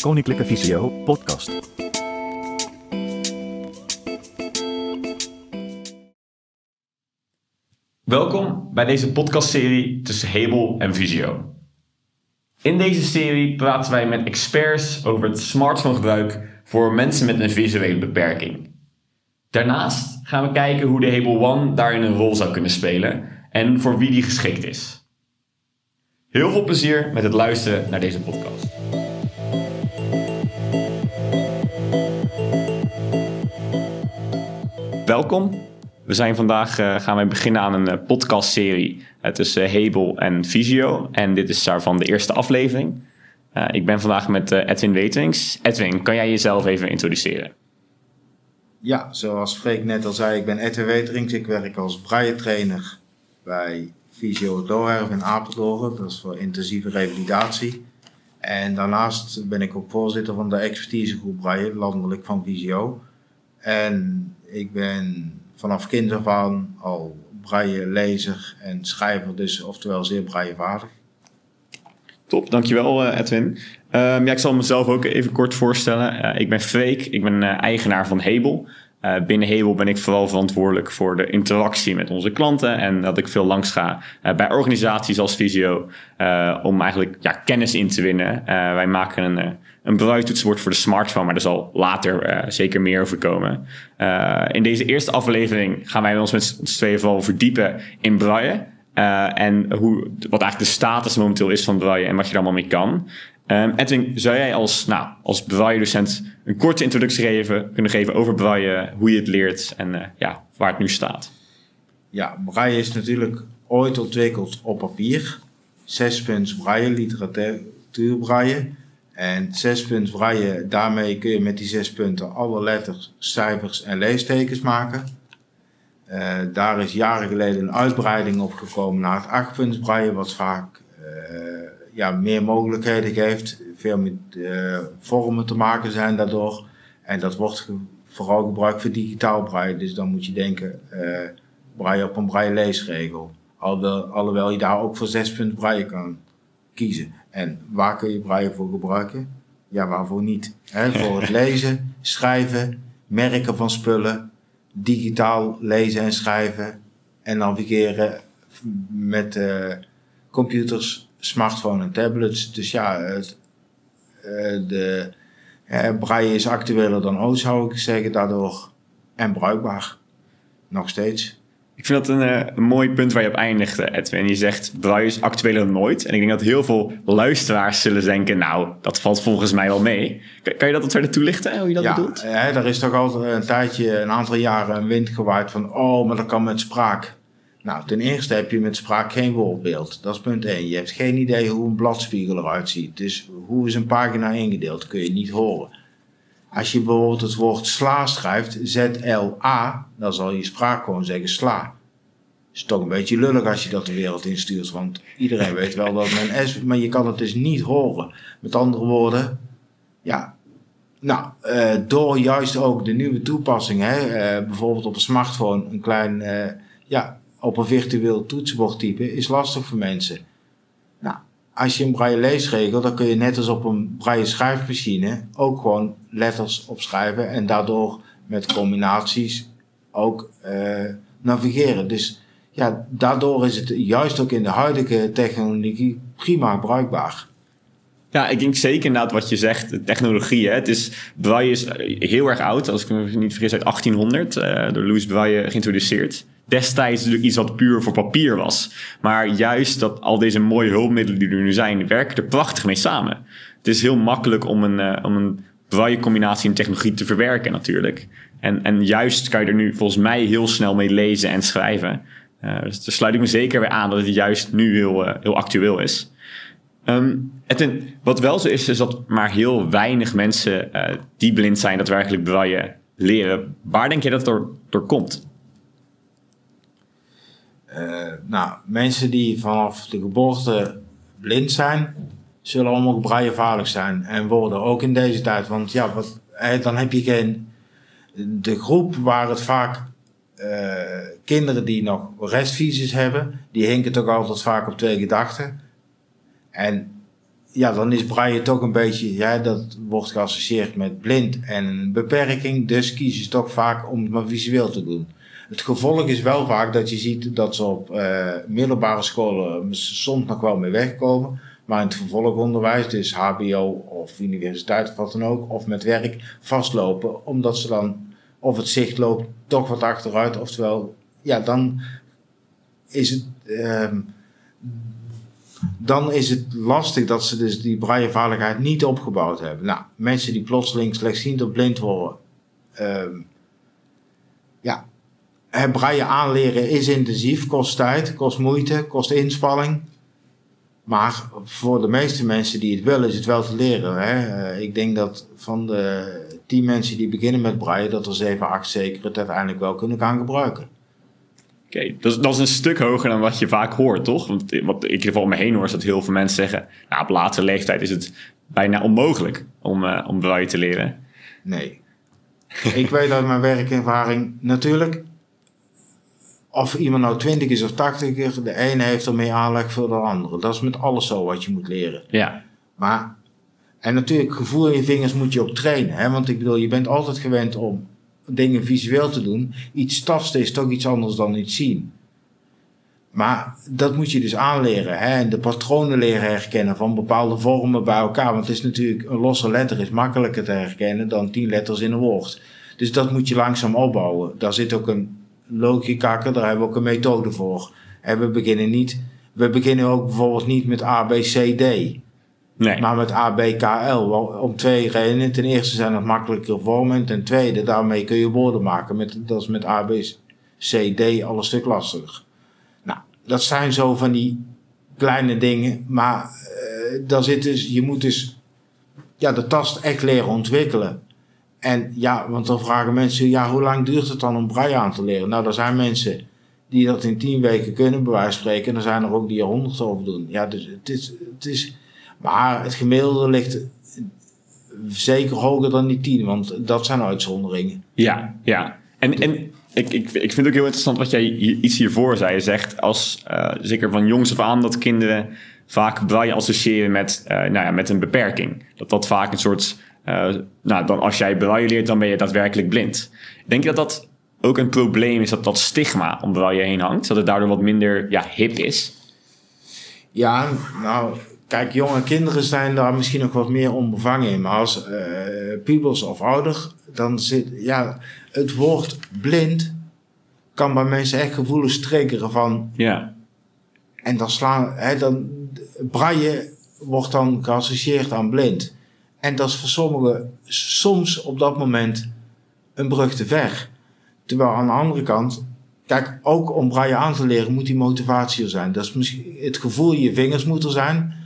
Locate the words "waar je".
173.12-173.28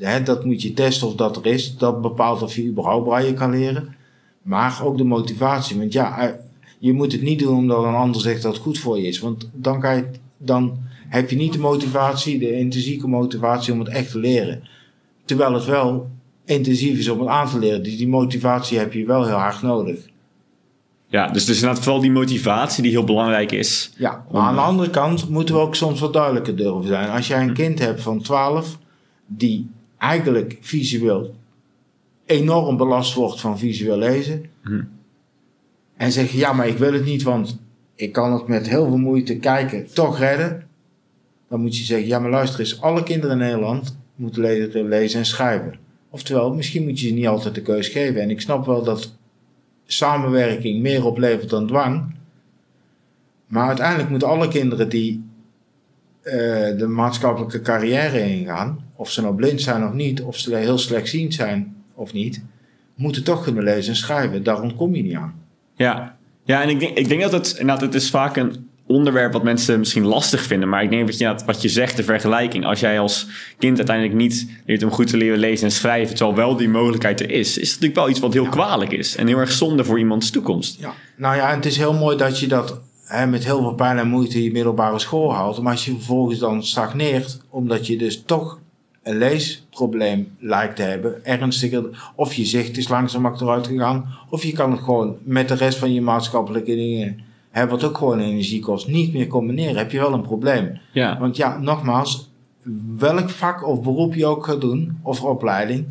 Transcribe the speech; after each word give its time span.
hè, 0.00 0.22
dat 0.22 0.44
moet 0.44 0.62
je 0.62 0.72
testen 0.72 1.06
of 1.06 1.14
dat 1.14 1.36
er 1.36 1.46
is. 1.46 1.76
Dat 1.76 2.00
bepaalt 2.00 2.42
of 2.42 2.54
je 2.54 2.66
überhaupt 2.66 3.04
braille 3.04 3.34
kan 3.34 3.50
leren. 3.50 3.94
Maar 4.42 4.80
ook 4.84 4.96
de 4.96 5.04
motivatie. 5.04 5.78
Want 5.78 5.92
ja, 5.92 6.18
eh, 6.18 6.34
je 6.78 6.92
moet 6.92 7.12
het 7.12 7.22
niet 7.22 7.38
doen 7.38 7.56
omdat 7.56 7.84
een 7.84 7.94
ander 7.94 8.20
zegt 8.20 8.42
dat 8.42 8.52
het 8.52 8.62
goed 8.62 8.78
voor 8.78 8.98
je 8.98 9.06
is. 9.06 9.18
Want 9.18 9.50
dan, 9.52 9.80
je, 9.80 10.04
dan 10.36 10.78
heb 11.08 11.30
je 11.30 11.36
niet 11.36 11.52
de 11.52 11.58
motivatie, 11.58 12.38
de 12.38 12.52
intrinsieke 12.52 13.08
motivatie 13.08 13.72
om 13.72 13.78
het 13.78 13.88
echt 13.88 14.10
te 14.10 14.18
leren. 14.18 14.62
Terwijl 15.24 15.52
het 15.52 15.64
wel 15.64 16.10
intensief 16.50 16.98
is 16.98 17.08
om 17.08 17.20
het 17.20 17.28
aan 17.28 17.48
te 17.48 17.58
leren. 17.58 17.82
Dus 17.82 17.96
die 17.96 18.08
motivatie 18.08 18.78
heb 18.78 18.92
je 18.92 19.06
wel 19.06 19.26
heel 19.26 19.36
hard 19.36 19.62
nodig. 19.62 20.08
Ja, 21.06 21.26
dus 21.26 21.40
het 21.40 21.50
is 21.50 21.60
inderdaad 21.60 21.84
vooral 21.84 22.00
die 22.00 22.10
motivatie 22.10 22.82
die 22.82 22.92
heel 22.92 23.04
belangrijk 23.04 23.52
is. 23.52 23.92
Ja, 23.96 24.24
maar 24.30 24.42
aan 24.42 24.54
de 24.54 24.60
andere 24.60 24.90
kant 24.90 25.28
moeten 25.28 25.54
we 25.54 25.60
ook 25.60 25.74
soms 25.74 26.00
wat 26.00 26.12
duidelijker 26.12 26.56
durven 26.56 26.86
zijn. 26.86 27.10
Als 27.10 27.26
jij 27.26 27.42
een 27.42 27.54
kind 27.54 27.78
hebt 27.78 28.02
van 28.02 28.22
12 28.22 28.78
die 29.26 29.70
eigenlijk 29.98 30.58
visueel 30.60 31.34
enorm 32.26 32.76
belast 32.76 33.14
wordt 33.14 33.40
van 33.40 33.58
visueel 33.58 33.98
lezen. 33.98 34.44
Hm. 34.62 34.82
En 35.96 36.12
zeg 36.12 36.32
ja, 36.32 36.52
maar 36.52 36.68
ik 36.68 36.78
wil 36.78 36.92
het 36.92 37.04
niet, 37.04 37.22
want 37.22 37.58
ik 37.94 38.12
kan 38.12 38.32
het 38.32 38.46
met 38.46 38.68
heel 38.68 38.86
veel 38.86 38.98
moeite 38.98 39.36
kijken 39.36 39.92
toch 39.92 40.18
redden. 40.18 40.68
Dan 41.48 41.60
moet 41.60 41.76
je 41.76 41.84
zeggen, 41.84 42.06
ja, 42.06 42.18
maar 42.18 42.30
luister 42.30 42.60
eens, 42.60 42.80
alle 42.80 43.02
kinderen 43.02 43.40
in 43.40 43.46
Nederland 43.46 43.96
moeten 44.14 44.42
leren 44.42 44.88
lezen 44.88 45.18
en 45.18 45.26
schrijven. 45.26 45.74
Oftewel, 46.10 46.54
misschien 46.54 46.84
moet 46.84 47.00
je 47.00 47.08
ze 47.08 47.14
niet 47.14 47.26
altijd 47.26 47.54
de 47.54 47.62
keus 47.62 47.88
geven. 47.88 48.20
En 48.20 48.30
ik 48.30 48.40
snap 48.40 48.66
wel 48.66 48.82
dat 48.82 49.12
samenwerking 49.86 50.80
meer 50.80 51.04
oplevert 51.04 51.50
dan 51.50 51.66
dwang. 51.66 52.14
Maar 53.46 53.66
uiteindelijk 53.66 54.10
moeten 54.10 54.28
alle 54.28 54.48
kinderen 54.48 54.88
die 54.88 55.24
uh, 56.22 56.32
de 56.78 56.86
maatschappelijke 56.88 57.60
carrière 57.60 58.20
ingaan, 58.20 58.84
of 58.96 59.10
ze 59.10 59.20
nou 59.20 59.34
blind 59.34 59.60
zijn 59.60 59.86
of 59.86 59.92
niet, 59.92 60.22
of 60.22 60.36
ze 60.36 60.56
heel 60.56 60.78
slechtziend 60.78 61.34
zijn 61.34 61.76
of 61.94 62.12
niet, 62.12 62.42
moeten 62.94 63.24
toch 63.24 63.42
kunnen 63.42 63.64
lezen 63.64 63.90
en 63.90 63.96
schrijven. 63.96 64.42
Daar 64.42 64.62
ontkom 64.62 64.94
je 64.94 65.02
niet 65.02 65.16
aan. 65.16 65.34
Ja, 65.74 66.16
ja 66.44 66.62
en 66.62 66.68
ik 66.68 66.80
denk, 66.80 66.98
ik 66.98 67.08
denk 67.08 67.20
dat 67.20 67.32
het, 67.32 67.50
inderdaad, 67.50 67.80
het 67.80 67.94
is 67.94 68.10
vaak 68.10 68.36
een 68.36 68.69
onderwerp 68.90 69.32
wat 69.32 69.42
mensen 69.42 69.78
misschien 69.78 70.06
lastig 70.06 70.42
vinden. 70.42 70.68
Maar 70.68 70.82
ik 70.82 70.90
denk 70.90 71.06
dat 71.06 71.18
je, 71.18 71.34
wat 71.46 71.62
je 71.62 71.68
zegt, 71.68 71.96
de 71.96 72.02
vergelijking. 72.02 72.64
Als 72.64 72.80
jij 72.80 73.00
als 73.00 73.26
kind 73.58 73.76
uiteindelijk 73.76 74.16
niet 74.16 74.46
leert 74.66 74.82
om 74.82 74.90
goed 74.90 75.06
te 75.06 75.16
leren 75.16 75.38
lezen 75.38 75.66
en 75.66 75.72
schrijven, 75.72 76.16
terwijl 76.16 76.36
wel 76.36 76.56
die 76.56 76.68
mogelijkheid 76.68 77.20
er 77.20 77.30
is, 77.30 77.58
is 77.58 77.70
het 77.70 77.80
natuurlijk 77.80 77.94
wel 77.94 78.08
iets 78.08 78.20
wat 78.20 78.32
heel 78.32 78.48
kwalijk 78.48 78.92
is. 78.92 79.16
En 79.16 79.26
heel 79.26 79.38
erg 79.38 79.52
zonde 79.52 79.84
voor 79.84 79.98
iemands 79.98 80.30
toekomst. 80.30 80.80
Ja, 80.80 80.92
nou 81.16 81.36
ja, 81.36 81.54
het 81.54 81.66
is 81.66 81.76
heel 81.76 81.94
mooi 81.94 82.16
dat 82.16 82.38
je 82.38 82.46
dat 82.46 82.80
hè, 83.04 83.26
met 83.26 83.44
heel 83.44 83.60
veel 83.60 83.74
pijn 83.74 83.98
en 83.98 84.08
moeite 84.08 84.44
je 84.44 84.52
middelbare 84.52 84.98
school 84.98 85.34
haalt. 85.34 85.62
Maar 85.62 85.72
als 85.72 85.84
je 85.84 85.92
vervolgens 85.92 86.38
dan 86.38 86.64
stagneert, 86.64 87.40
omdat 87.50 87.86
je 87.86 87.98
dus 87.98 88.22
toch 88.26 88.58
een 89.02 89.18
leesprobleem 89.18 90.36
lijkt 90.38 90.76
te 90.76 90.82
hebben, 90.82 91.24
ernstiger, 91.24 92.12
of 92.16 92.34
je 92.34 92.44
zicht 92.44 92.76
is 92.76 92.88
langzaam 92.88 93.26
achteruit 93.26 93.66
gegaan, 93.66 94.14
of 94.30 94.42
je 94.42 94.52
kan 94.52 94.70
het 94.70 94.80
gewoon 94.80 95.16
met 95.22 95.48
de 95.48 95.54
rest 95.54 95.78
van 95.78 95.92
je 95.92 96.00
maatschappelijke 96.00 96.74
dingen, 96.74 97.20
hè, 97.50 97.68
wat 97.68 97.84
ook 97.84 97.98
gewoon 97.98 98.20
energie 98.20 98.60
kost, 98.60 98.88
niet 98.88 99.12
meer 99.12 99.26
combineren, 99.26 99.76
heb 99.76 99.90
je 99.90 99.98
wel 99.98 100.12
een 100.12 100.22
probleem. 100.22 100.78
Ja. 100.92 101.18
Want 101.18 101.36
ja, 101.36 101.58
nogmaals, 101.58 102.30
welk 102.98 103.30
vak 103.30 103.66
of 103.66 103.82
beroep 103.82 104.14
je 104.14 104.26
ook 104.26 104.44
gaat 104.44 104.60
doen, 104.60 104.98
of 105.02 105.24
opleiding, 105.24 105.86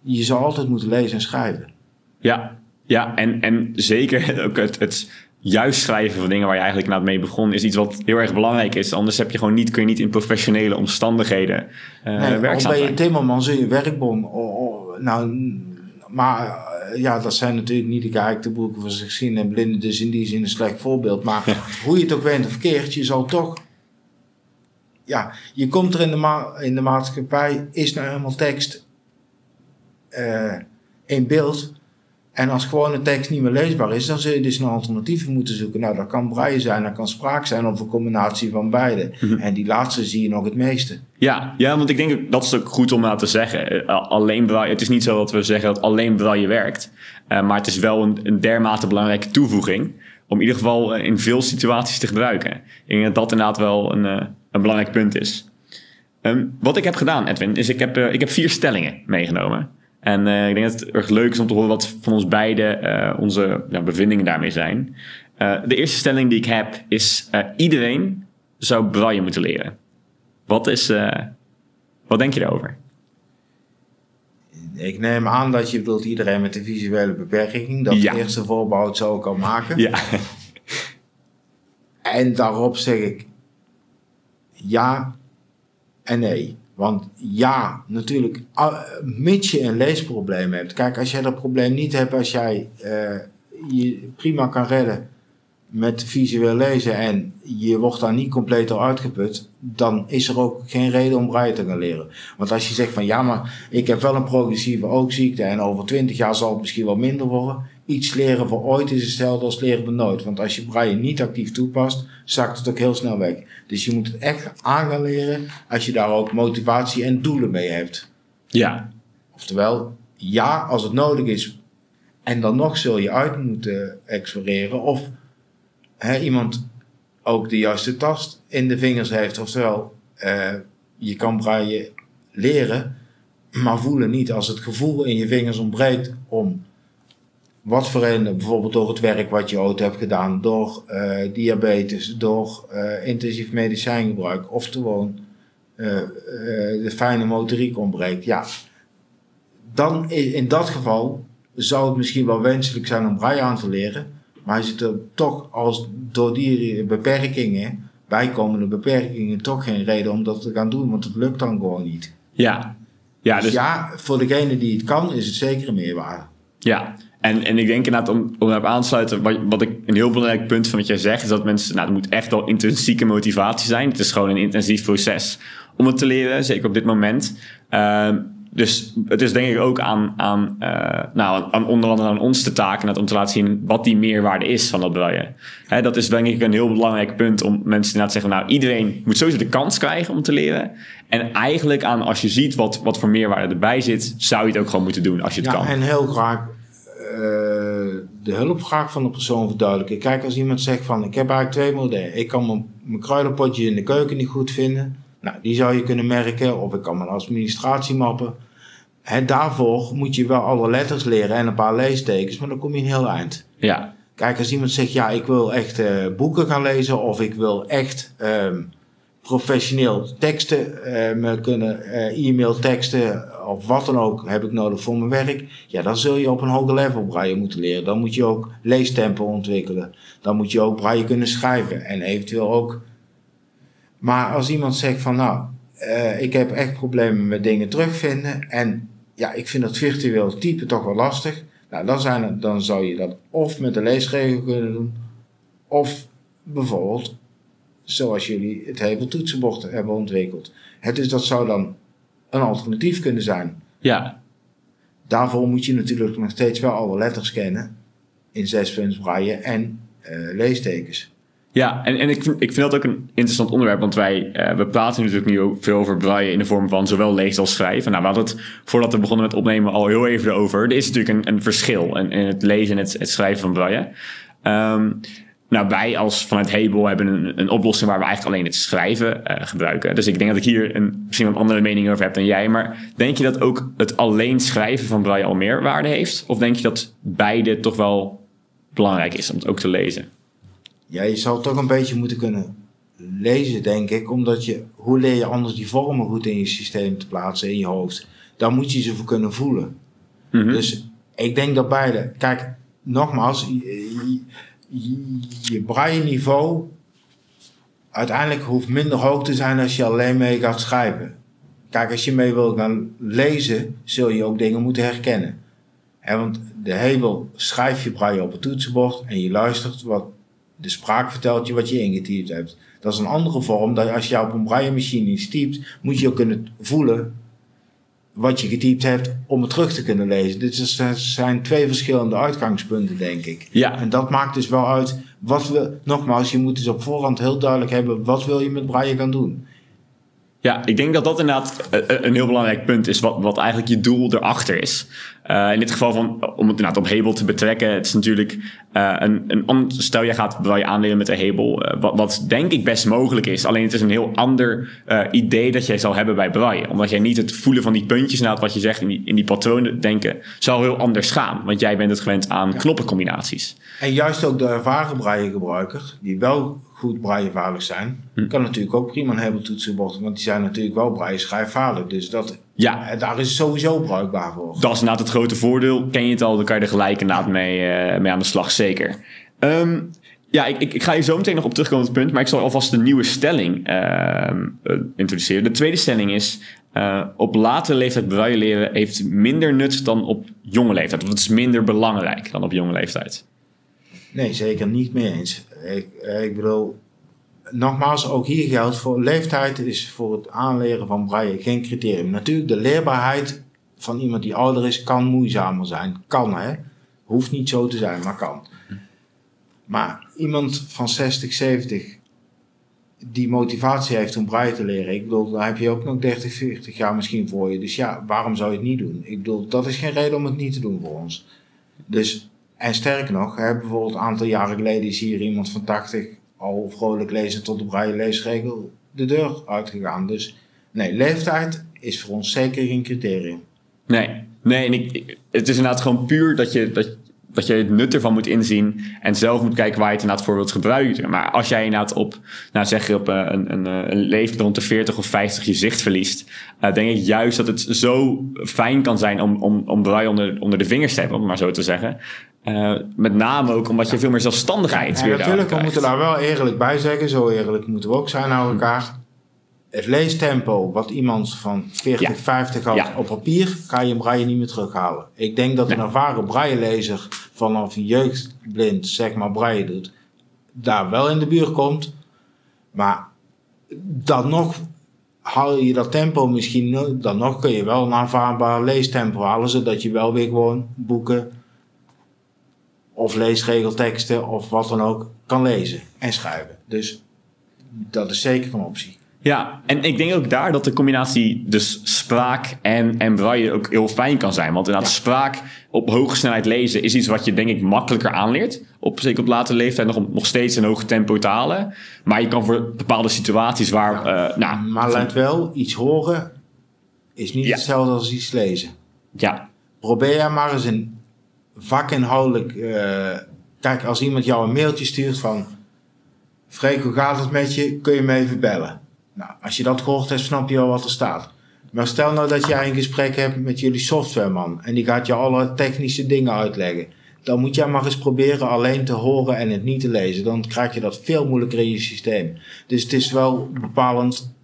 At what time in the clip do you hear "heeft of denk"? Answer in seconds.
285.88-286.56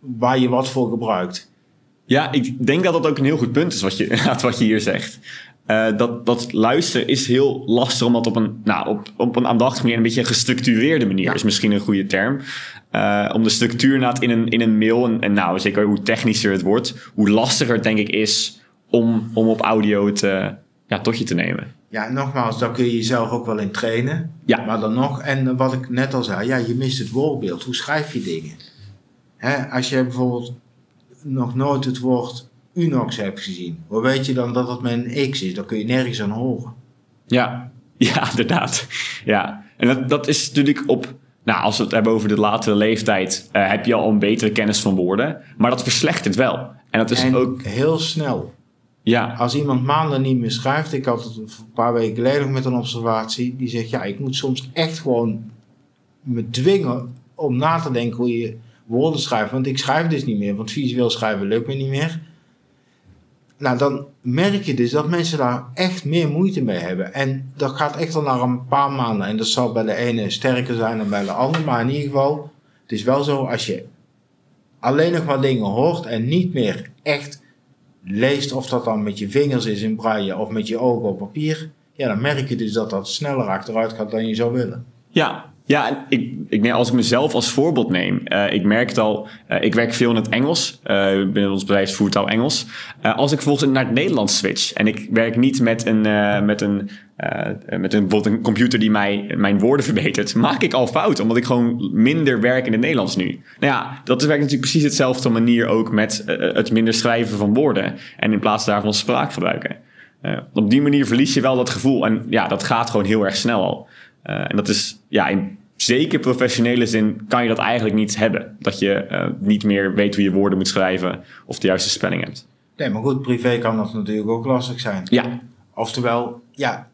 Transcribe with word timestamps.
waar 0.00 0.38
je 0.38 0.48
wat 0.48 0.68
voor 0.68 0.90
gebruikt. 0.90 1.50
Ja, 2.04 2.32
ik 2.32 2.66
denk 2.66 2.82
dat 2.82 2.92
dat 2.92 3.06
ook 3.06 3.18
een 3.18 3.24
heel 3.24 3.36
goed 3.36 3.52
punt 3.52 3.72
is 3.72 3.82
wat 3.82 3.96
je, 3.96 4.34
wat 4.42 4.58
je 4.58 4.64
hier 4.64 4.80
zegt. 4.80 5.18
Eh, 5.66 5.96
dat, 5.96 6.26
dat 6.26 6.52
luisteren 6.52 7.08
is 7.08 7.26
heel 7.26 7.62
lastig 7.66 8.06
om 8.06 8.12
dat 8.12 8.26
op 8.26 8.36
een, 8.36 8.60
nou, 8.64 8.88
op, 8.88 9.08
op 9.16 9.36
een 9.36 9.46
aandachtige 9.46 9.82
manier, 9.82 9.96
een 9.96 10.02
beetje 10.02 10.20
een 10.20 10.26
gestructureerde 10.26 11.06
manier, 11.06 11.24
Ja. 11.24 11.34
is 11.34 11.42
misschien 11.42 11.72
een 11.72 11.80
goede 11.80 12.06
term. 12.06 12.40
Eh, 12.90 13.30
om 13.34 13.42
de 13.42 13.48
structuur 13.48 13.94
in 14.20 14.30
een, 14.30 14.48
in 14.48 14.60
een 14.60 14.78
mail, 14.78 15.04
en, 15.04 15.20
en 15.20 15.32
nou, 15.32 15.60
zeker 15.60 15.84
hoe 15.84 16.02
technischer 16.02 16.52
het 16.52 16.62
wordt, 16.62 16.94
hoe 17.14 17.30
lastiger 17.30 17.74
het 17.74 17.82
denk 17.82 17.98
ik 17.98 18.08
is 18.08 18.60
om, 18.90 19.30
om 19.34 19.48
op 19.48 19.60
audio 19.60 20.06
het 20.06 20.22
eh, 20.22 20.48
ja, 20.86 21.00
tot 21.00 21.18
je 21.18 21.24
te 21.24 21.34
nemen. 21.34 21.74
Ja, 21.88 22.08
nogmaals, 22.08 22.58
daar 22.58 22.72
kun 22.72 22.84
je 22.84 22.96
jezelf 22.96 23.30
ook 23.30 23.46
wel 23.46 23.58
in 23.58 23.70
trainen. 23.70 24.32
Ja. 24.46 24.64
Maar 24.64 24.80
dan 24.80 24.94
nog, 24.94 25.22
en 25.22 25.56
wat 25.56 25.72
ik 25.72 25.90
net 25.90 26.14
al 26.14 26.22
zei, 26.22 26.46
ja, 26.46 26.56
je 26.56 26.74
mist 26.74 26.98
het 26.98 27.10
woordbeeld. 27.10 27.62
Hoe 27.62 27.74
schrijf 27.74 28.12
je 28.12 28.22
dingen? 28.22 28.56
Hè, 29.36 29.68
als 29.70 29.88
je 29.88 30.02
bijvoorbeeld 30.02 30.52
nog 31.22 31.54
nooit 31.54 31.84
het 31.84 31.98
woord 31.98 32.50
Unox 32.74 33.16
hebt 33.16 33.40
gezien, 33.40 33.78
hoe 33.86 34.02
weet 34.02 34.26
je 34.26 34.32
dan 34.32 34.52
dat 34.52 34.68
het 34.68 34.80
met 34.80 34.92
een 34.92 35.30
X 35.30 35.42
is? 35.42 35.54
Dan 35.54 35.64
kun 35.64 35.78
je 35.78 35.84
nergens 35.84 36.22
aan 36.22 36.30
horen. 36.30 36.74
Ja, 37.26 37.70
ja, 37.96 38.30
inderdaad. 38.30 38.86
Ja, 39.24 39.64
en 39.76 39.86
dat, 39.88 40.08
dat 40.08 40.28
is 40.28 40.48
natuurlijk 40.48 40.82
op. 40.86 41.14
Nou, 41.44 41.62
als 41.62 41.76
we 41.76 41.82
het 41.82 41.92
hebben 41.92 42.12
over 42.12 42.28
de 42.28 42.36
latere 42.38 42.76
leeftijd, 42.76 43.48
eh, 43.52 43.68
heb 43.68 43.84
je 43.84 43.94
al 43.94 44.08
een 44.08 44.18
betere 44.18 44.50
kennis 44.50 44.80
van 44.80 44.94
woorden. 44.94 45.40
Maar 45.56 45.70
dat 45.70 45.82
verslechtert 45.82 46.34
wel. 46.34 46.70
En 46.90 46.98
dat 46.98 47.10
is 47.10 47.22
en 47.22 47.36
ook. 47.36 47.62
heel 47.62 47.98
snel. 47.98 48.54
Ja, 49.02 49.34
Als 49.38 49.54
iemand 49.54 49.84
maanden 49.84 50.22
niet 50.22 50.38
meer 50.38 50.50
schrijft, 50.50 50.92
ik 50.92 51.04
had 51.04 51.24
het 51.24 51.36
een 51.36 51.48
paar 51.74 51.92
weken 51.92 52.14
geleden 52.14 52.40
nog 52.40 52.50
met 52.50 52.64
een 52.64 52.74
observatie, 52.74 53.56
die 53.56 53.68
zegt, 53.68 53.90
ja, 53.90 54.02
ik 54.02 54.18
moet 54.18 54.36
soms 54.36 54.70
echt 54.72 54.98
gewoon 54.98 55.50
me 56.20 56.50
dwingen 56.50 57.14
om 57.34 57.56
na 57.56 57.80
te 57.80 57.90
denken 57.90 58.16
hoe 58.16 58.38
je 58.38 58.56
woorden 58.86 59.20
schrijft. 59.20 59.50
Want 59.50 59.66
ik 59.66 59.78
schrijf 59.78 60.06
dus 60.06 60.24
niet 60.24 60.38
meer, 60.38 60.54
want 60.54 60.70
visueel 60.70 61.10
schrijven 61.10 61.46
lukt 61.46 61.66
me 61.66 61.74
niet 61.74 61.88
meer. 61.88 62.20
Nou, 63.62 63.78
dan 63.78 64.06
merk 64.20 64.62
je 64.62 64.74
dus 64.74 64.90
dat 64.90 65.08
mensen 65.08 65.38
daar 65.38 65.64
echt 65.74 66.04
meer 66.04 66.28
moeite 66.28 66.62
mee 66.62 66.78
hebben. 66.78 67.14
En 67.14 67.52
dat 67.56 67.70
gaat 67.70 67.96
echt 67.96 68.14
al 68.14 68.22
naar 68.22 68.40
een 68.40 68.66
paar 68.66 68.90
maanden. 68.90 69.26
En 69.26 69.36
dat 69.36 69.46
zal 69.46 69.72
bij 69.72 69.82
de 69.82 69.94
ene 69.94 70.30
sterker 70.30 70.74
zijn 70.74 70.98
dan 70.98 71.08
bij 71.08 71.24
de 71.24 71.30
ander. 71.30 71.60
Maar 71.60 71.80
in 71.80 71.90
ieder 71.90 72.02
geval, 72.02 72.50
het 72.82 72.92
is 72.92 73.02
wel 73.02 73.22
zo 73.22 73.44
als 73.44 73.66
je 73.66 73.84
alleen 74.78 75.12
nog 75.12 75.24
maar 75.24 75.40
dingen 75.40 75.66
hoort 75.66 76.06
en 76.06 76.24
niet 76.24 76.52
meer 76.52 76.90
echt 77.02 77.42
leest, 78.04 78.52
of 78.52 78.66
dat 78.68 78.84
dan 78.84 79.02
met 79.02 79.18
je 79.18 79.30
vingers 79.30 79.66
is 79.66 79.82
in 79.82 79.96
braille 79.96 80.36
of 80.36 80.48
met 80.48 80.68
je 80.68 80.78
ogen 80.78 81.08
op 81.08 81.18
papier, 81.18 81.70
ja, 81.92 82.08
dan 82.08 82.20
merk 82.20 82.48
je 82.48 82.56
dus 82.56 82.72
dat 82.72 82.90
dat 82.90 83.08
sneller 83.08 83.46
achteruit 83.46 83.92
gaat 83.92 84.10
dan 84.10 84.26
je 84.26 84.34
zou 84.34 84.52
willen. 84.52 84.86
Ja, 85.08 85.51
ja, 85.72 86.06
ik, 86.08 86.32
ik 86.48 86.70
als 86.70 86.88
ik 86.88 86.94
mezelf 86.94 87.34
als 87.34 87.50
voorbeeld 87.50 87.90
neem, 87.90 88.20
uh, 88.24 88.52
ik 88.52 88.64
merk 88.64 88.88
het 88.88 88.98
al, 88.98 89.28
uh, 89.50 89.62
ik 89.62 89.74
werk 89.74 89.94
veel 89.94 90.10
in 90.10 90.16
het 90.16 90.28
Engels, 90.28 90.80
uh, 90.86 91.06
binnen 91.12 91.50
ons 91.50 91.64
bedrijf 91.64 91.94
voertaal 91.94 92.28
Engels. 92.28 92.66
als 93.02 93.32
ik 93.32 93.40
volgens 93.40 93.70
naar 93.70 93.84
het 93.84 93.94
Nederlands 93.94 94.38
switch 94.38 94.72
en 94.72 94.86
ik 94.86 95.08
werk 95.10 95.36
niet 95.36 95.60
met 95.60 95.86
een, 95.86 96.00
met 96.44 96.60
een, 96.60 96.90
met 97.80 97.92
een, 97.94 98.08
bijvoorbeeld 98.08 98.26
een 98.26 98.42
computer 98.42 98.78
die 98.78 98.90
mij, 98.90 99.34
mijn 99.36 99.58
woorden 99.58 99.86
verbetert, 99.92 100.34
maak 100.34 100.62
ik 100.62 100.72
al 100.72 100.86
fouten, 100.86 101.22
omdat 101.22 101.36
ik 101.36 101.44
gewoon 101.44 101.90
minder 101.92 102.40
werk 102.40 102.66
in 102.66 102.72
het 102.72 102.80
Nederlands 102.80 103.16
nu. 103.16 103.24
Nou 103.60 103.72
ja, 103.72 104.00
dat 104.04 104.22
werkt 104.22 104.42
natuurlijk 104.42 104.70
precies 104.70 104.82
hetzelfde 104.82 105.28
manier 105.28 105.66
ook 105.66 105.92
met 105.92 106.22
het 106.26 106.72
minder 106.72 106.94
schrijven 106.94 107.38
van 107.38 107.54
woorden 107.54 107.94
en 108.16 108.32
in 108.32 108.40
plaats 108.40 108.64
daarvan 108.64 108.94
spraak 108.94 109.32
gebruiken. 109.32 109.76
op 110.52 110.70
die 110.70 110.82
manier 110.82 111.06
verlies 111.06 111.34
je 111.34 111.40
wel 111.40 111.56
dat 111.56 111.70
gevoel 111.70 112.06
en 112.06 112.26
ja, 112.28 112.48
dat 112.48 112.62
gaat 112.62 112.90
gewoon 112.90 113.06
heel 113.06 113.24
erg 113.24 113.36
snel 113.36 113.62
al. 113.62 113.88
En 114.22 114.56
dat 114.56 114.68
is, 114.68 114.98
ja, 115.08 115.28
in 115.28 115.60
zeker 115.84 116.18
professionele 116.18 116.86
zin 116.86 117.24
kan 117.28 117.42
je 117.42 117.48
dat 117.48 117.58
eigenlijk 117.58 117.94
niet 117.94 118.16
hebben. 118.16 118.56
Dat 118.58 118.78
je 118.78 119.06
uh, 119.10 119.26
niet 119.38 119.64
meer 119.64 119.94
weet 119.94 120.14
hoe 120.14 120.24
je 120.24 120.32
woorden 120.32 120.58
moet 120.58 120.68
schrijven 120.68 121.20
of 121.46 121.58
de 121.58 121.66
juiste 121.66 121.90
spelling 121.90 122.24
hebt. 122.24 122.46
Nee, 122.76 122.90
maar 122.90 123.02
goed, 123.02 123.22
privé 123.22 123.58
kan 123.58 123.76
dat 123.76 123.94
natuurlijk 123.94 124.28
ook 124.28 124.44
lastig 124.44 124.80
zijn. 124.80 125.02
Ja. 125.04 125.40
Oftewel, 125.74 126.42
ja, 126.50 126.88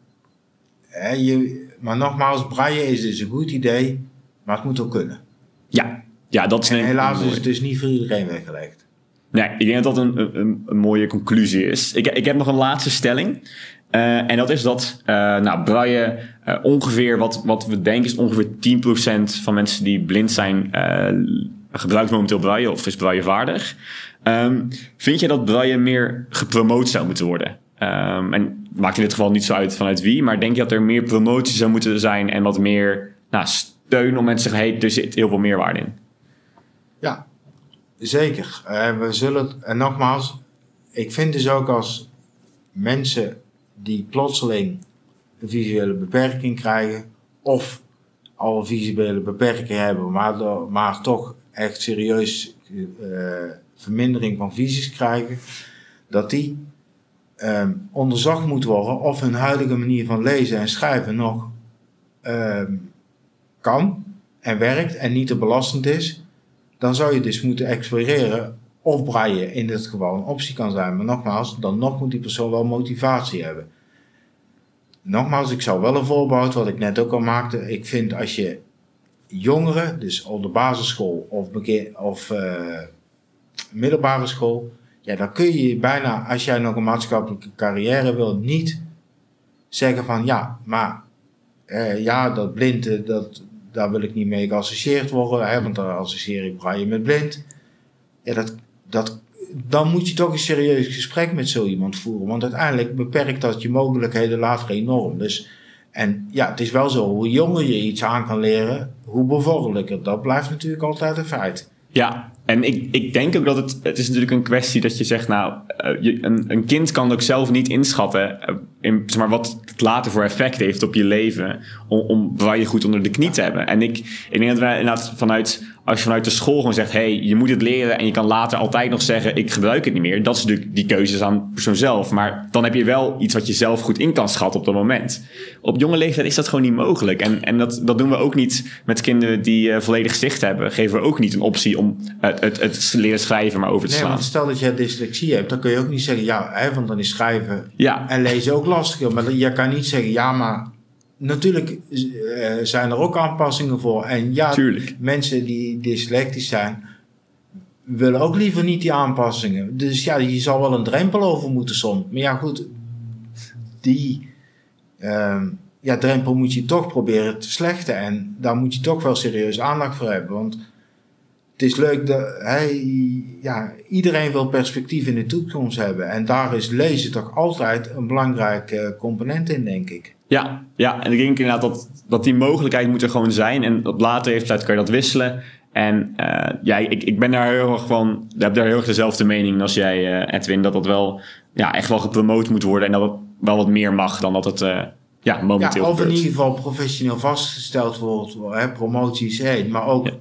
hè, 0.87 1.11
je, 1.11 1.67
maar 1.79 1.97
nogmaals, 1.97 2.47
braille 2.47 2.87
is 2.87 3.01
dus 3.01 3.19
een 3.19 3.29
goed 3.29 3.51
idee, 3.51 3.99
maar 4.43 4.55
het 4.55 4.65
moet 4.65 4.79
ook 4.79 4.91
kunnen. 4.91 5.19
Ja, 5.67 6.03
ja 6.29 6.47
dat 6.47 6.63
is 6.63 6.69
en 6.69 6.85
helaas 6.85 7.21
is 7.21 7.33
het 7.33 7.43
dus 7.43 7.61
niet 7.61 7.79
voor 7.79 7.89
iedereen 7.89 8.27
weggelegd. 8.27 8.87
Nee, 9.31 9.49
ik 9.57 9.67
denk 9.67 9.83
dat 9.83 9.95
dat 9.95 10.03
een, 10.03 10.17
een, 10.17 10.63
een 10.65 10.77
mooie 10.77 11.07
conclusie 11.07 11.65
is. 11.65 11.93
Ik, 11.93 12.07
ik 12.07 12.25
heb 12.25 12.35
nog 12.35 12.47
een 12.47 12.55
laatste 12.55 12.89
stelling. 12.89 13.41
Uh, 13.91 14.31
en 14.31 14.37
dat 14.37 14.49
is 14.49 14.61
dat, 14.61 15.01
uh, 15.01 15.15
nou, 15.15 15.63
braille 15.63 16.19
uh, 16.47 16.55
ongeveer, 16.61 17.17
wat, 17.17 17.41
wat 17.45 17.65
we 17.65 17.81
denken 17.81 18.05
is 18.05 18.15
ongeveer 18.15 18.47
10% 18.47 19.43
van 19.43 19.53
mensen 19.53 19.83
die 19.83 19.99
blind 19.99 20.31
zijn, 20.31 20.69
gebruikt 21.71 22.11
momenteel 22.11 22.39
braille 22.39 22.71
of 22.71 22.87
is 22.87 22.95
braille 22.95 23.23
vaardig. 23.23 23.75
Um, 24.23 24.67
vind 24.97 25.19
je 25.19 25.27
dat 25.27 25.45
braille 25.45 25.77
meer 25.77 26.25
gepromoot 26.29 26.89
zou 26.89 27.05
moeten 27.05 27.25
worden? 27.25 27.57
Um, 27.79 28.33
en 28.33 28.67
maakt 28.75 28.97
in 28.97 29.03
dit 29.03 29.13
geval 29.13 29.31
niet 29.31 29.43
zo 29.43 29.53
uit 29.53 29.75
vanuit 29.75 30.01
wie, 30.01 30.23
maar 30.23 30.39
denk 30.39 30.55
je 30.55 30.61
dat 30.61 30.71
er 30.71 30.81
meer 30.81 31.03
promotie 31.03 31.55
zou 31.55 31.71
moeten 31.71 31.99
zijn 31.99 32.29
en 32.29 32.43
wat 32.43 32.59
meer 32.59 33.15
nou, 33.29 33.45
steun 33.45 34.17
om 34.17 34.25
mensen 34.25 34.49
te 34.51 34.55
zeggen, 34.57 34.73
hey, 34.73 34.81
er 34.81 34.91
zit 34.91 35.15
heel 35.15 35.27
veel 35.27 35.37
meerwaarde 35.37 35.79
in? 35.79 35.93
Ja, 36.99 37.25
zeker. 37.97 38.61
we 38.99 39.07
zullen, 39.09 39.63
en 39.63 39.77
nogmaals, 39.77 40.37
ik 40.91 41.11
vind 41.11 41.33
dus 41.33 41.49
ook 41.49 41.69
als 41.69 42.09
mensen 42.71 43.37
die 43.83 44.07
plotseling 44.09 44.79
een 45.39 45.49
visuele 45.49 45.93
beperking 45.93 46.59
krijgen 46.59 47.05
of 47.41 47.81
al 48.35 48.59
een 48.59 48.65
visuele 48.65 49.19
beperking 49.19 49.79
hebben, 49.79 50.11
maar, 50.11 50.37
maar 50.69 51.01
toch 51.01 51.35
echt 51.51 51.81
serieus 51.81 52.55
uh, 52.71 53.51
vermindering 53.75 54.37
van 54.37 54.53
visies 54.53 54.91
krijgen, 54.91 55.37
dat 56.07 56.29
die 56.29 56.57
um, 57.37 57.89
onderzocht 57.91 58.45
moet 58.45 58.63
worden 58.63 58.99
of 58.99 59.19
hun 59.19 59.33
huidige 59.33 59.75
manier 59.75 60.05
van 60.05 60.21
lezen 60.21 60.57
en 60.57 60.67
schrijven 60.67 61.15
nog 61.15 61.49
um, 62.23 62.91
kan 63.61 64.03
en 64.39 64.59
werkt 64.59 64.95
en 64.95 65.13
niet 65.13 65.27
te 65.27 65.35
belastend 65.35 65.85
is, 65.85 66.23
dan 66.77 66.95
zou 66.95 67.13
je 67.13 67.21
dus 67.21 67.41
moeten 67.41 67.65
exploreren 67.65 68.58
of 68.81 69.03
braille 69.03 69.53
in 69.53 69.67
dit 69.67 69.87
geval 69.87 70.15
een 70.15 70.23
optie 70.23 70.55
kan 70.55 70.71
zijn. 70.71 70.95
Maar 70.95 71.05
nogmaals, 71.05 71.57
dan 71.57 71.77
nog 71.77 71.99
moet 71.99 72.11
die 72.11 72.19
persoon 72.19 72.51
wel 72.51 72.65
motivatie 72.65 73.43
hebben. 73.43 73.67
Nogmaals, 75.01 75.51
ik 75.51 75.61
zou 75.61 75.81
wel 75.81 75.95
een 75.95 76.05
voorbehoud, 76.05 76.53
wat 76.53 76.67
ik 76.67 76.79
net 76.79 76.99
ook 76.99 77.11
al 77.11 77.19
maakte. 77.19 77.71
Ik 77.71 77.85
vind 77.85 78.13
als 78.13 78.35
je 78.35 78.59
jongeren, 79.27 79.99
dus 79.99 80.23
op 80.23 80.41
de 80.41 80.47
basisschool 80.47 81.27
of, 81.29 81.47
of 81.93 82.29
uh, 82.29 82.79
middelbare 83.71 84.27
school, 84.27 84.71
ja, 85.01 85.15
dan 85.15 85.31
kun 85.31 85.53
je 85.53 85.77
bijna, 85.77 86.27
als 86.27 86.45
jij 86.45 86.59
nog 86.59 86.75
een 86.75 86.83
maatschappelijke 86.83 87.49
carrière 87.55 88.15
wil, 88.15 88.37
niet 88.37 88.81
zeggen 89.69 90.05
van 90.05 90.25
ja, 90.25 90.59
maar 90.63 91.01
uh, 91.65 92.03
ja, 92.03 92.29
dat 92.29 92.53
blind, 92.53 93.07
dat, 93.07 93.43
daar 93.71 93.91
wil 93.91 94.01
ik 94.01 94.15
niet 94.15 94.27
mee 94.27 94.47
geassocieerd 94.47 95.09
worden, 95.09 95.49
hè, 95.49 95.61
want 95.61 95.75
dan 95.75 95.97
associeer 95.97 96.45
ik 96.45 96.57
braille 96.57 96.85
met 96.85 97.03
blind. 97.03 97.43
Ja, 98.23 98.33
dat, 98.33 98.55
dat, 98.89 99.21
dan 99.67 99.91
moet 99.91 100.07
je 100.09 100.15
toch 100.15 100.31
een 100.31 100.39
serieus 100.39 100.87
gesprek 100.87 101.33
met 101.33 101.49
zo 101.49 101.65
iemand 101.65 101.95
voeren. 101.95 102.27
Want 102.27 102.43
uiteindelijk 102.43 102.95
beperkt 102.95 103.41
dat 103.41 103.61
je 103.61 103.69
mogelijkheden 103.69 104.39
later 104.39 104.69
enorm. 104.69 105.17
Dus, 105.17 105.47
en 105.91 106.27
ja, 106.31 106.49
het 106.49 106.59
is 106.59 106.71
wel 106.71 106.89
zo, 106.89 107.05
hoe 107.05 107.29
jonger 107.29 107.63
je 107.63 107.81
iets 107.81 108.03
aan 108.03 108.27
kan 108.27 108.39
leren, 108.39 108.93
hoe 109.03 109.25
bevorderlijker. 109.25 110.03
Dat 110.03 110.21
blijft 110.21 110.49
natuurlijk 110.49 110.83
altijd 110.83 111.17
een 111.17 111.25
feit. 111.25 111.69
Ja, 111.91 112.31
en 112.45 112.63
ik, 112.63 112.87
ik 112.91 113.13
denk 113.13 113.35
ook 113.35 113.45
dat 113.45 113.55
het, 113.55 113.79
het 113.83 113.97
is 113.97 114.05
natuurlijk 114.05 114.31
een 114.31 114.43
kwestie 114.43 114.81
dat 114.81 114.97
je 114.97 115.03
zegt, 115.03 115.27
nou, 115.27 115.53
je, 116.01 116.17
een, 116.21 116.45
een 116.47 116.65
kind 116.65 116.91
kan 116.91 117.11
ook 117.11 117.21
zelf 117.21 117.51
niet 117.51 117.67
inschatten 117.67 118.39
uh, 118.49 118.55
in, 118.81 119.03
zeg 119.05 119.19
maar, 119.19 119.29
wat 119.29 119.59
het 119.65 119.81
later 119.81 120.11
voor 120.11 120.23
effect 120.23 120.57
heeft 120.57 120.83
op 120.83 120.93
je 120.93 121.03
leven, 121.03 121.59
om, 121.87 121.99
om 121.99 122.37
waar 122.37 122.57
je 122.57 122.65
goed 122.65 122.85
onder 122.85 123.03
de 123.03 123.09
knie 123.09 123.29
te 123.29 123.41
hebben. 123.41 123.67
En 123.67 123.81
ik, 123.81 123.97
ik 124.29 124.39
denk 124.39 124.49
dat 124.49 124.59
wij 124.59 124.79
inderdaad 124.79 125.13
vanuit 125.15 125.63
als 125.89 125.97
je 125.97 126.03
vanuit 126.03 126.23
de 126.23 126.29
school 126.29 126.57
gewoon 126.57 126.73
zegt, 126.73 126.91
hey, 126.91 127.19
je 127.21 127.35
moet 127.35 127.49
het 127.49 127.61
leren 127.61 127.97
en 127.97 128.05
je 128.05 128.11
kan 128.11 128.25
later 128.25 128.57
altijd 128.57 128.89
nog 128.89 129.01
zeggen, 129.01 129.35
ik 129.35 129.51
gebruik 129.51 129.85
het 129.85 129.93
niet 129.93 130.01
meer. 130.01 130.23
Dat 130.23 130.35
is 130.35 130.43
natuurlijk 130.45 130.75
die 130.75 130.85
keuzes 130.85 131.21
aan 131.21 131.33
de 131.33 131.53
persoon 131.53 131.75
zelf. 131.75 132.11
Maar 132.11 132.47
dan 132.51 132.63
heb 132.63 132.73
je 132.73 132.83
wel 132.83 133.15
iets 133.19 133.33
wat 133.33 133.47
je 133.47 133.53
zelf 133.53 133.81
goed 133.81 133.99
in 133.99 134.13
kan 134.13 134.29
schatten 134.29 134.59
op 134.59 134.65
dat 134.65 134.75
moment. 134.75 135.23
Op 135.61 135.79
jonge 135.79 135.97
leeftijd 135.97 136.27
is 136.27 136.35
dat 136.35 136.47
gewoon 136.47 136.65
niet 136.65 136.73
mogelijk. 136.73 137.21
En, 137.21 137.43
en 137.43 137.57
dat, 137.57 137.81
dat 137.83 137.97
doen 137.97 138.09
we 138.09 138.15
ook 138.15 138.35
niet 138.35 138.81
met 138.85 139.01
kinderen 139.01 139.41
die 139.41 139.69
uh, 139.69 139.79
volledig 139.79 140.15
zicht 140.15 140.41
hebben. 140.41 140.71
Geven 140.71 140.99
we 140.99 141.05
ook 141.05 141.19
niet 141.19 141.33
een 141.33 141.41
optie 141.41 141.77
om 141.77 141.97
het, 142.19 142.39
het, 142.39 142.59
het 142.59 142.93
leren 142.97 143.19
schrijven 143.19 143.59
maar 143.59 143.69
over 143.69 143.87
te 143.87 143.93
nee, 143.93 144.01
slaan. 144.01 144.13
Want 144.13 144.23
stel 144.23 144.47
dat 144.47 144.59
je 144.59 144.73
dyslexie 144.73 145.33
hebt, 145.33 145.49
dan 145.49 145.59
kun 145.59 145.71
je 145.71 145.77
ook 145.77 145.89
niet 145.89 146.01
zeggen, 146.01 146.23
ja, 146.23 146.49
hè, 146.53 146.73
want 146.73 146.87
dan 146.87 146.99
is 146.99 147.09
schrijven 147.09 147.71
ja. 147.75 148.09
en 148.09 148.21
lezen 148.21 148.55
ook 148.55 148.65
lastiger. 148.65 149.13
Maar 149.13 149.31
je 149.31 149.53
kan 149.53 149.69
niet 149.69 149.85
zeggen, 149.85 150.11
ja, 150.11 150.31
maar 150.31 150.67
natuurlijk 151.19 151.77
uh, 151.89 152.53
zijn 152.63 152.89
er 152.89 152.97
ook 152.97 153.17
aanpassingen 153.17 153.79
voor. 153.79 154.03
En 154.03 154.33
ja, 154.33 154.51
Tuurlijk. 154.51 154.95
mensen 154.99 155.45
die 155.45 155.79
dyslectisch 155.79 156.47
zijn, 156.47 156.83
willen 157.83 158.19
ook 158.21 158.35
liever 158.35 158.63
niet 158.63 158.81
die 158.81 158.93
aanpassingen. 158.93 159.77
Dus 159.77 160.03
ja, 160.03 160.17
je 160.17 160.39
zal 160.39 160.59
wel 160.59 160.73
een 160.73 160.83
drempel 160.83 161.21
over 161.21 161.49
moeten 161.49 161.75
soms. 161.75 162.05
Maar 162.11 162.21
ja, 162.21 162.35
goed, 162.35 162.67
die 163.81 164.29
uh, 164.99 165.43
ja, 165.79 165.97
drempel 165.97 166.35
moet 166.35 166.53
je 166.53 166.65
toch 166.65 166.87
proberen 166.87 167.39
te 167.39 167.51
slechten. 167.51 167.97
En 167.97 168.35
daar 168.39 168.55
moet 168.55 168.75
je 168.75 168.81
toch 168.81 169.03
wel 169.03 169.15
serieus 169.15 169.59
aandacht 169.59 169.97
voor 169.97 170.11
hebben. 170.11 170.35
Want 170.35 170.57
het 171.53 171.61
is 171.61 171.75
leuk 171.75 172.07
dat 172.07 172.27
hij, 172.39 172.83
ja, 173.41 173.73
iedereen 173.89 174.31
wil 174.31 174.47
perspectief 174.47 175.07
in 175.07 175.15
de 175.15 175.25
toekomst 175.25 175.77
hebben. 175.77 176.09
En 176.09 176.25
daar 176.25 176.55
is 176.55 176.69
lezen 176.69 177.11
toch 177.11 177.35
altijd 177.35 177.89
een 177.95 178.07
belangrijk 178.07 178.95
component 178.97 179.49
in, 179.49 179.63
denk 179.63 179.89
ik. 179.89 180.15
Ja, 180.29 180.63
ja, 180.75 181.03
en 181.03 181.11
ik 181.11 181.17
denk 181.17 181.39
inderdaad 181.39 181.61
dat, 181.61 181.89
dat 182.07 182.23
die 182.23 182.35
mogelijkheid 182.35 182.87
moet 182.87 183.01
er 183.01 183.09
gewoon 183.09 183.31
zijn. 183.31 183.63
En 183.63 183.85
op 183.85 183.99
later 183.99 184.31
leeftijd 184.31 184.63
kan 184.63 184.75
je 184.75 184.79
dat 184.79 184.89
wisselen. 184.89 185.43
En 185.71 186.13
uh, 186.17 186.49
ja, 186.63 186.77
ik, 186.77 187.03
ik 187.03 187.19
ben 187.19 187.31
daar 187.31 187.47
heel 187.47 187.71
erg 187.71 187.87
van, 187.87 188.27
ik 188.35 188.41
heb 188.41 188.53
daar 188.53 188.65
heel 188.65 188.75
erg 188.75 188.85
dezelfde 188.85 189.23
mening 189.23 189.61
als 189.61 189.73
jij, 189.73 190.27
uh, 190.27 190.33
Edwin, 190.33 190.61
dat 190.61 190.73
dat 190.73 190.85
wel 190.85 191.21
ja, 191.53 191.73
echt 191.73 191.89
wel 191.89 191.99
gepromoot 191.99 192.49
moet 192.49 192.63
worden 192.63 192.85
en 192.85 192.99
dat 192.99 193.01
het 193.01 193.19
wel 193.39 193.57
wat 193.57 193.67
meer 193.67 193.93
mag 193.93 194.19
dan 194.19 194.33
dat 194.33 194.45
het 194.45 194.61
uh, 194.61 194.81
ja, 195.21 195.41
momenteel 195.41 195.83
ja, 195.83 195.89
Of 195.89 196.01
in 196.01 196.09
ieder 196.09 196.25
geval 196.25 196.53
professioneel 196.53 197.19
vastgesteld 197.19 197.97
wordt, 197.97 198.37
hè, 198.49 198.71
promoties 198.71 199.39
heen. 199.39 199.71
Maar 199.71 199.85
ook, 199.85 200.05
ja. 200.05 200.13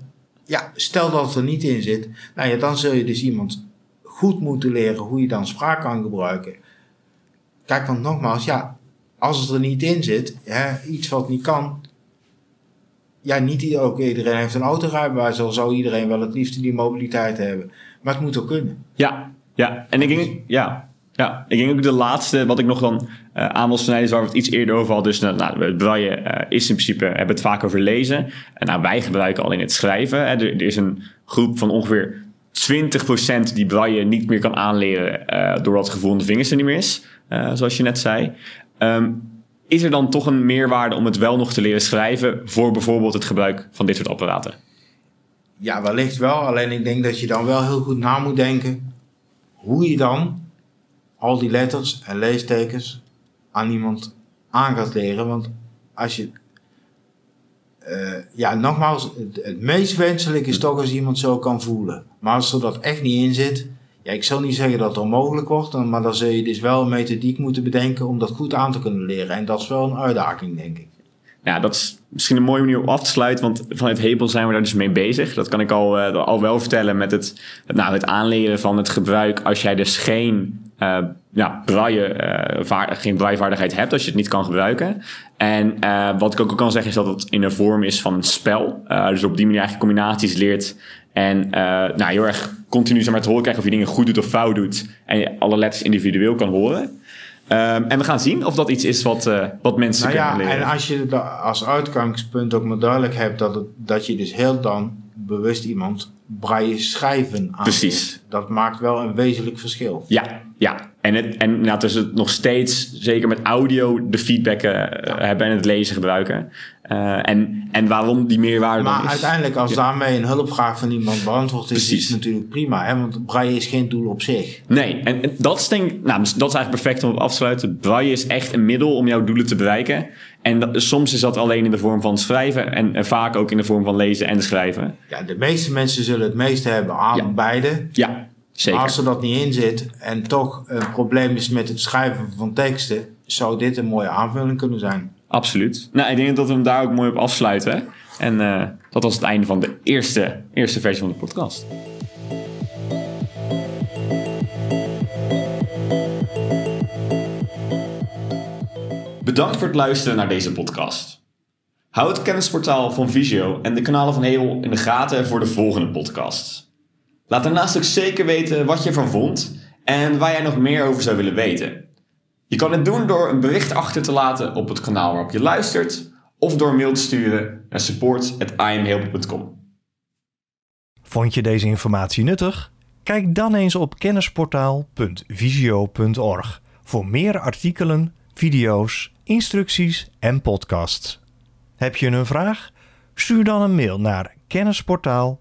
ja, 0.45 0.71
stel 0.75 1.11
dat 1.11 1.27
het 1.27 1.35
er 1.35 1.43
niet 1.43 1.63
in 1.63 1.83
zit, 1.83 2.09
nou 2.35 2.49
ja, 2.49 2.57
dan 2.57 2.79
zul 2.79 2.93
je 2.93 3.05
dus 3.05 3.23
iemand 3.23 3.67
goed 4.03 4.41
moeten 4.41 4.73
leren 4.73 5.03
hoe 5.03 5.21
je 5.21 5.29
dan 5.29 5.47
spraak 5.47 5.81
kan 5.81 6.03
gebruiken. 6.03 6.55
Kijk, 7.67 7.87
want 7.87 8.01
nogmaals, 8.01 8.45
ja, 8.45 8.77
als 9.19 9.41
het 9.41 9.51
er 9.51 9.61
niet 9.61 9.83
in 9.83 10.03
zit, 10.03 10.37
hè, 10.45 10.89
iets 10.89 11.09
wat 11.09 11.29
niet 11.29 11.43
kan. 11.43 11.81
Ja, 13.21 13.39
niet 13.39 13.77
ook 13.77 13.99
iedereen 13.99 14.37
heeft 14.37 14.55
een 14.55 14.63
autorijbewijs, 14.63 15.41
al 15.41 15.53
zou 15.53 15.75
iedereen 15.75 16.09
wel 16.09 16.21
het 16.21 16.35
liefst 16.35 16.63
die 16.63 16.75
mobiliteit 16.75 17.39
hebben. 17.39 17.71
Maar 18.03 18.15
het 18.15 18.23
moet 18.23 18.39
ook 18.39 18.47
kunnen. 18.47 18.85
Ja, 18.95 19.31
ja. 19.55 19.87
en 19.91 20.03
ik 20.03 20.09
denk, 20.09 20.41
ja. 20.47 20.89
Ja, 21.13 21.45
ik 21.49 21.59
denk 21.59 21.71
ook 21.71 21.83
de 21.83 21.93
laatste 21.93 22.47
wat 22.47 22.59
ik 22.59 22.67
nog 22.67 22.81
dan 22.81 23.09
uh, 23.37 23.47
aan 23.47 23.69
wil 23.69 23.79
snijden 23.79 24.05
is 24.05 24.11
waar 24.11 24.21
we 24.21 24.27
het 24.27 24.37
iets 24.37 24.51
eerder 24.51 24.75
over 24.75 24.95
hadden. 24.95 25.13
Dus 25.13 25.21
nou, 25.21 25.37
nou 25.37 25.65
het 25.65 25.77
braille 25.77 26.21
uh, 26.21 26.41
is 26.49 26.69
in 26.69 26.75
principe, 26.75 27.05
hebben 27.05 27.27
het 27.27 27.41
vaak 27.41 27.65
over 27.65 27.81
lezen. 27.81 28.33
En 28.55 28.67
nou, 28.67 28.83
wij 28.83 29.03
gebruiken 29.03 29.45
alleen 29.45 29.61
het 29.61 29.73
schrijven. 29.73 30.19
Hè. 30.19 30.25
Er, 30.25 30.53
er, 30.55 30.63
is 30.63 30.77
een 30.77 31.03
groep 31.25 31.59
van 31.59 31.71
ongeveer 31.71 32.23
20% 33.51 33.55
die 33.55 33.67
braille 33.67 34.05
niet 34.05 34.29
meer 34.29 34.41
kan 34.41 34.57
aanleren 34.57 35.21
uh, 35.35 35.63
doordat 35.63 35.85
het 35.85 35.95
gevoel 35.95 36.13
in 36.13 36.19
de 36.19 36.25
vingers 36.25 36.51
er 36.51 36.57
niet 36.57 36.65
meer 36.65 36.77
is. 36.77 37.05
zoals 37.29 37.77
je 37.77 37.83
net 37.83 37.99
zei. 37.99 38.33
Um, 38.79 39.23
is 39.67 39.83
er 39.83 39.91
dan 39.91 40.11
toch 40.11 40.27
een 40.27 40.47
meerwaarde 40.47 40.97
om 40.97 41.05
het 41.05 41.19
wel 41.19 41.37
nog 41.37 41.53
te 41.53 41.61
leren 41.61 41.81
schrijven 41.81 42.41
voor 42.45 42.71
bijvoorbeeld 42.73 43.15
het 43.15 43.25
gebruik 43.25 43.69
van 43.71 43.87
dit 43.87 43.97
soort 43.97 44.09
apparaten? 44.09 44.55
Ja, 45.57 45.83
wellicht 45.83 46.17
wel. 46.17 46.35
Alleen 46.35 46.73
ik 46.73 46.85
denk 46.85 47.05
dat 47.05 47.21
je 47.21 47.27
dan 47.27 47.45
wel 47.45 47.65
heel 47.65 47.81
goed 47.81 47.99
na 47.99 48.19
moet 48.19 48.37
denken 48.37 48.93
hoe 49.55 49.91
je 49.91 49.97
dan 49.97 50.43
al 51.19 51.39
die 51.39 51.51
letters 51.51 52.03
en 52.05 52.19
leestekens 52.19 53.03
aan 53.51 53.71
iemand 53.71 54.17
aan 54.51 54.77
gaat 54.77 54.95
leren. 54.95 55.27
Want 55.27 55.51
als 55.95 56.17
je. 56.17 56.31
Uh, 57.89 58.15
ja, 58.35 58.55
nogmaals, 58.55 59.03
het, 59.03 59.45
het 59.45 59.61
meest 59.61 59.97
wenselijk 59.97 60.47
is 60.47 60.59
toch 60.59 60.79
als 60.79 60.93
iemand 60.93 61.19
zo 61.19 61.39
kan 61.39 61.63
voelen. 61.63 62.05
Maar 62.19 62.35
als 62.35 62.53
er 62.53 62.61
dat 62.61 62.79
echt 62.79 63.03
niet 63.03 63.25
in 63.25 63.35
zit, 63.35 63.67
ik 64.13 64.25
zal 64.25 64.41
niet 64.41 64.55
zeggen 64.55 64.79
dat 64.79 64.89
het 64.89 64.99
onmogelijk 64.99 65.49
wordt, 65.49 65.75
maar 65.75 66.03
dan 66.03 66.15
zul 66.15 66.29
je 66.29 66.43
dus 66.43 66.61
wel 66.61 66.83
een 66.83 66.89
methodiek 66.89 67.39
moeten 67.39 67.63
bedenken 67.63 68.09
om 68.09 68.19
dat 68.19 68.31
goed 68.31 68.55
aan 68.55 68.73
te 68.73 68.81
kunnen 68.81 69.07
leren. 69.07 69.37
En 69.37 69.45
dat 69.45 69.61
is 69.61 69.69
wel 69.69 69.85
een 69.85 69.97
uitdaging, 69.97 70.57
denk 70.57 70.79
ik. 70.79 70.87
Ja, 71.45 71.61
dat 71.61 71.75
is 71.75 71.99
misschien 72.09 72.37
een 72.37 72.43
mooie 72.43 72.61
manier 72.61 72.81
om 72.81 72.89
af 72.89 73.03
te 73.03 73.11
sluiten, 73.11 73.45
want 73.45 73.65
vanuit 73.69 73.99
Hebel 73.99 74.29
zijn 74.29 74.47
we 74.47 74.53
daar 74.53 74.63
dus 74.63 74.75
mee 74.75 74.91
bezig. 74.91 75.35
Dat 75.35 75.49
kan 75.49 75.61
ik 75.61 75.71
al, 75.71 75.99
uh, 75.99 76.15
al 76.15 76.41
wel 76.41 76.61
vertellen 76.61 76.97
met 76.97 77.11
het, 77.11 77.41
nou, 77.67 77.93
het 77.93 78.05
aanleren 78.05 78.61
van 78.61 78.77
het 78.77 78.89
gebruik 78.89 79.41
als 79.41 79.63
jij 79.63 79.75
dus 79.75 79.97
geen 79.97 80.61
uh, 80.79 80.99
ja, 81.33 81.63
braille, 81.65 82.65
geen 82.89 83.17
braillevaardigheid 83.17 83.77
hebt, 83.77 83.93
als 83.93 84.03
je 84.03 84.09
het 84.09 84.17
niet 84.17 84.29
kan 84.29 84.45
gebruiken. 84.45 85.03
En 85.37 85.79
wat 86.19 86.33
ik 86.33 86.41
ook 86.41 86.57
kan 86.57 86.73
zeggen 86.73 86.91
is 86.91 86.97
dat 86.97 87.07
het 87.07 87.27
in 87.31 87.41
de 87.41 87.51
vorm 87.51 87.83
is 87.83 88.01
van 88.01 88.15
een 88.15 88.23
spel. 88.23 88.83
dus 88.89 89.25
op 89.25 89.37
die 89.37 89.47
manier 89.47 89.61
eigenlijk 89.61 89.79
combinaties 89.79 90.35
leert 90.35 90.77
en 91.19 91.49
nou, 91.97 92.11
heel 92.11 92.27
erg 92.27 92.55
continu 92.69 93.03
zeg 93.03 93.13
maar, 93.13 93.23
te 93.23 93.29
horen 93.29 93.43
krijgen 93.43 93.65
of 93.65 93.71
je 93.71 93.77
dingen 93.77 93.93
goed 93.93 94.07
doet 94.07 94.19
of 94.19 94.27
fout 94.27 94.55
doet. 94.55 94.87
En 95.05 95.19
je 95.19 95.39
alle 95.39 95.57
letters 95.57 95.83
individueel 95.83 96.35
kan 96.35 96.49
horen. 96.49 96.83
Um, 96.83 97.85
en 97.85 97.99
we 97.99 98.05
gaan 98.05 98.21
zien 98.21 98.47
of 98.47 98.55
dat 98.55 98.71
iets 98.71 98.85
is 98.85 99.03
wat, 99.03 99.27
uh, 99.27 99.45
wat 99.63 99.77
mensen 99.77 100.05
nou 100.05 100.17
kunnen 100.17 100.33
ja, 100.33 100.51
leren. 100.51 100.65
En 100.65 100.73
als 100.73 100.89
je 100.89 101.17
als 101.43 101.65
uitgangspunt 101.65 102.55
ook 102.55 102.65
maar 102.65 102.79
duidelijk 102.79 103.15
hebt 103.15 103.39
dat, 103.39 103.55
het, 103.55 103.67
dat 103.77 104.07
je 104.07 104.17
dus 104.17 104.35
heel 104.35 104.61
dan 104.61 104.97
bewust 105.15 105.65
iemand 105.65 106.13
braille 106.27 106.79
schrijven 106.79 107.49
aan 107.53 107.63
Precies. 107.63 108.21
Dat 108.29 108.49
maakt 108.49 108.81
wel 108.81 109.01
een 109.01 109.15
wezenlijk 109.15 109.59
verschil. 109.59 110.05
Ja, 110.09 110.43
ja. 110.59 110.88
En, 111.01 111.15
het, 111.15 111.37
en 111.37 111.61
nou, 111.61 111.79
dus 111.79 111.95
het 111.95 112.15
nog 112.15 112.31
steeds, 112.31 112.93
zeker 112.93 113.29
met 113.29 113.39
audio, 113.43 114.09
de 114.11 114.19
feedback 114.19 114.63
uh, 114.63 114.73
hebben 115.19 115.47
en 115.47 115.57
het 115.57 115.65
lezen 115.65 115.95
gebruiken. 115.95 116.53
Uh, 116.93 117.29
en, 117.29 117.69
en 117.73 117.87
waarom 117.87 118.27
die 118.27 118.39
meerwaarde 118.39 118.83
Maar 118.83 119.05
is. 119.05 119.11
uiteindelijk, 119.11 119.57
als 119.57 119.75
daarmee 119.75 120.17
een 120.17 120.27
hulpvraag 120.27 120.79
van 120.79 120.91
iemand 120.91 121.25
beantwoord 121.25 121.71
is, 121.71 121.93
is 121.93 122.09
het 122.09 122.17
natuurlijk 122.17 122.49
prima. 122.49 122.85
Hè? 122.85 122.97
Want 122.99 123.27
braille 123.27 123.57
is 123.57 123.67
geen 123.67 123.89
doel 123.89 124.11
op 124.11 124.23
zich. 124.23 124.61
Nee, 124.67 125.01
en, 125.05 125.23
en 125.23 125.31
dat, 125.39 125.59
is 125.59 125.69
denk, 125.69 125.91
nou, 125.91 126.23
dat 126.37 126.49
is 126.49 126.55
eigenlijk 126.55 126.71
perfect 126.71 127.05
om 127.05 127.11
op 127.11 127.19
af 127.19 127.31
te 127.31 127.37
sluiten. 127.37 127.79
Braille 127.79 128.13
is 128.13 128.27
echt 128.27 128.53
een 128.53 128.65
middel 128.65 128.97
om 128.97 129.07
jouw 129.07 129.25
doelen 129.25 129.47
te 129.47 129.57
bereiken. 129.57 130.07
En 130.43 130.61
dat, 130.61 130.83
soms 130.83 131.15
is 131.15 131.21
dat 131.21 131.37
alleen 131.37 131.65
in 131.65 131.71
de 131.71 131.79
vorm 131.79 132.01
van 132.01 132.19
schrijven 132.19 132.73
en, 132.73 132.95
en, 132.95 133.05
vaak 133.05 133.37
ook 133.37 133.51
in 133.51 133.57
de 133.57 133.65
vorm 133.65 133.85
van 133.85 133.97
lezen 133.97 134.27
en 134.27 134.43
schrijven. 134.43 134.97
Ja, 135.09 135.23
de 135.23 135.37
meeste 135.37 135.73
mensen 135.73 136.05
zullen 136.05 136.27
het 136.27 136.35
meeste 136.35 136.69
hebben 136.69 136.95
aan 136.95 137.17
ja. 137.17 137.29
beide. 137.29 137.87
Ja, 137.93 138.29
zeker. 138.61 138.81
Als 138.81 138.99
er 138.99 139.05
dat 139.05 139.23
niet 139.23 139.45
in 139.45 139.53
zit 139.53 139.91
en 139.99 140.23
toch 140.23 140.63
een 140.67 140.91
probleem 140.93 141.37
is 141.37 141.49
met 141.49 141.69
het 141.69 141.81
schrijven 141.81 142.33
van 142.37 142.53
teksten, 142.53 143.17
zou 143.27 143.59
dit 143.59 143.77
een 143.77 143.87
mooie 143.87 144.09
aanvulling 144.09 144.59
kunnen 144.59 144.79
zijn. 144.79 145.13
Absoluut. 145.29 145.89
Nou, 145.93 146.11
ik 146.11 146.17
denk 146.17 146.37
dat 146.37 146.47
we 146.47 146.53
hem 146.53 146.63
daar 146.63 146.83
ook 146.83 146.93
mooi 146.93 147.11
op 147.11 147.17
afsluiten. 147.17 147.89
En 148.19 148.41
uh, 148.41 148.65
dat 148.91 149.03
was 149.03 149.15
het 149.15 149.23
einde 149.23 149.47
van 149.47 149.61
de 149.61 149.77
eerste, 149.83 150.43
eerste 150.55 150.81
versie 150.81 151.03
van 151.03 151.13
de 151.13 151.19
podcast. 151.19 151.67
Bedankt 159.25 159.57
voor 159.57 159.67
het 159.67 159.77
luisteren 159.77 160.17
naar 160.17 160.29
deze 160.29 160.53
podcast. 160.53 161.23
Houd 161.91 162.17
het 162.17 162.23
kennisportaal 162.23 162.91
van 162.91 163.11
Visio 163.11 163.59
en 163.63 163.75
de 163.75 163.83
kanalen 163.83 164.15
van 164.15 164.23
Hebel 164.23 164.59
in 164.61 164.71
de 164.71 164.77
gaten 164.77 165.27
voor 165.27 165.41
de 165.41 165.47
volgende 165.47 165.89
podcast. 165.89 166.68
Laat 167.29 167.43
daarnaast 167.43 167.77
ook 167.77 167.85
zeker 167.85 168.27
weten 168.27 168.67
wat 168.67 168.83
je 168.83 168.89
ervan 168.89 169.09
vond 169.09 169.57
en 169.85 170.19
waar 170.19 170.33
jij 170.33 170.43
nog 170.43 170.59
meer 170.59 170.85
over 170.85 171.03
zou 171.03 171.17
willen 171.17 171.35
weten. 171.35 171.85
Je 172.47 172.57
kan 172.57 172.73
het 172.73 172.85
doen 172.85 173.07
door 173.07 173.29
een 173.29 173.41
bericht 173.41 173.75
achter 173.75 174.03
te 174.03 174.13
laten 174.13 174.55
op 174.55 174.69
het 174.69 174.81
kanaal 174.81 175.13
waarop 175.13 175.31
je 175.31 175.41
luistert 175.41 176.11
of 176.39 176.57
door 176.57 176.75
mail 176.75 176.93
te 176.93 177.01
sturen 177.01 177.67
naar 177.69 177.81
support.imhelp.com. 177.81 179.57
Vond 181.03 181.35
je 181.35 181.43
deze 181.43 181.67
informatie 181.67 182.25
nuttig? 182.25 182.73
Kijk 183.03 183.35
dan 183.35 183.55
eens 183.55 183.75
op 183.75 183.99
kennisportaal.visio.org 183.99 186.63
voor 186.83 187.07
meer 187.07 187.39
artikelen, 187.39 188.15
video's, 188.35 189.13
instructies 189.25 190.11
en 190.19 190.41
podcasts. 190.41 191.21
Heb 191.77 191.97
je 191.97 192.07
een 192.07 192.27
vraag? 192.27 192.71
Stuur 193.15 193.45
dan 193.45 193.63
een 193.63 193.75
mail 193.75 194.01
naar 194.01 194.35
kennisportaal 194.47 195.41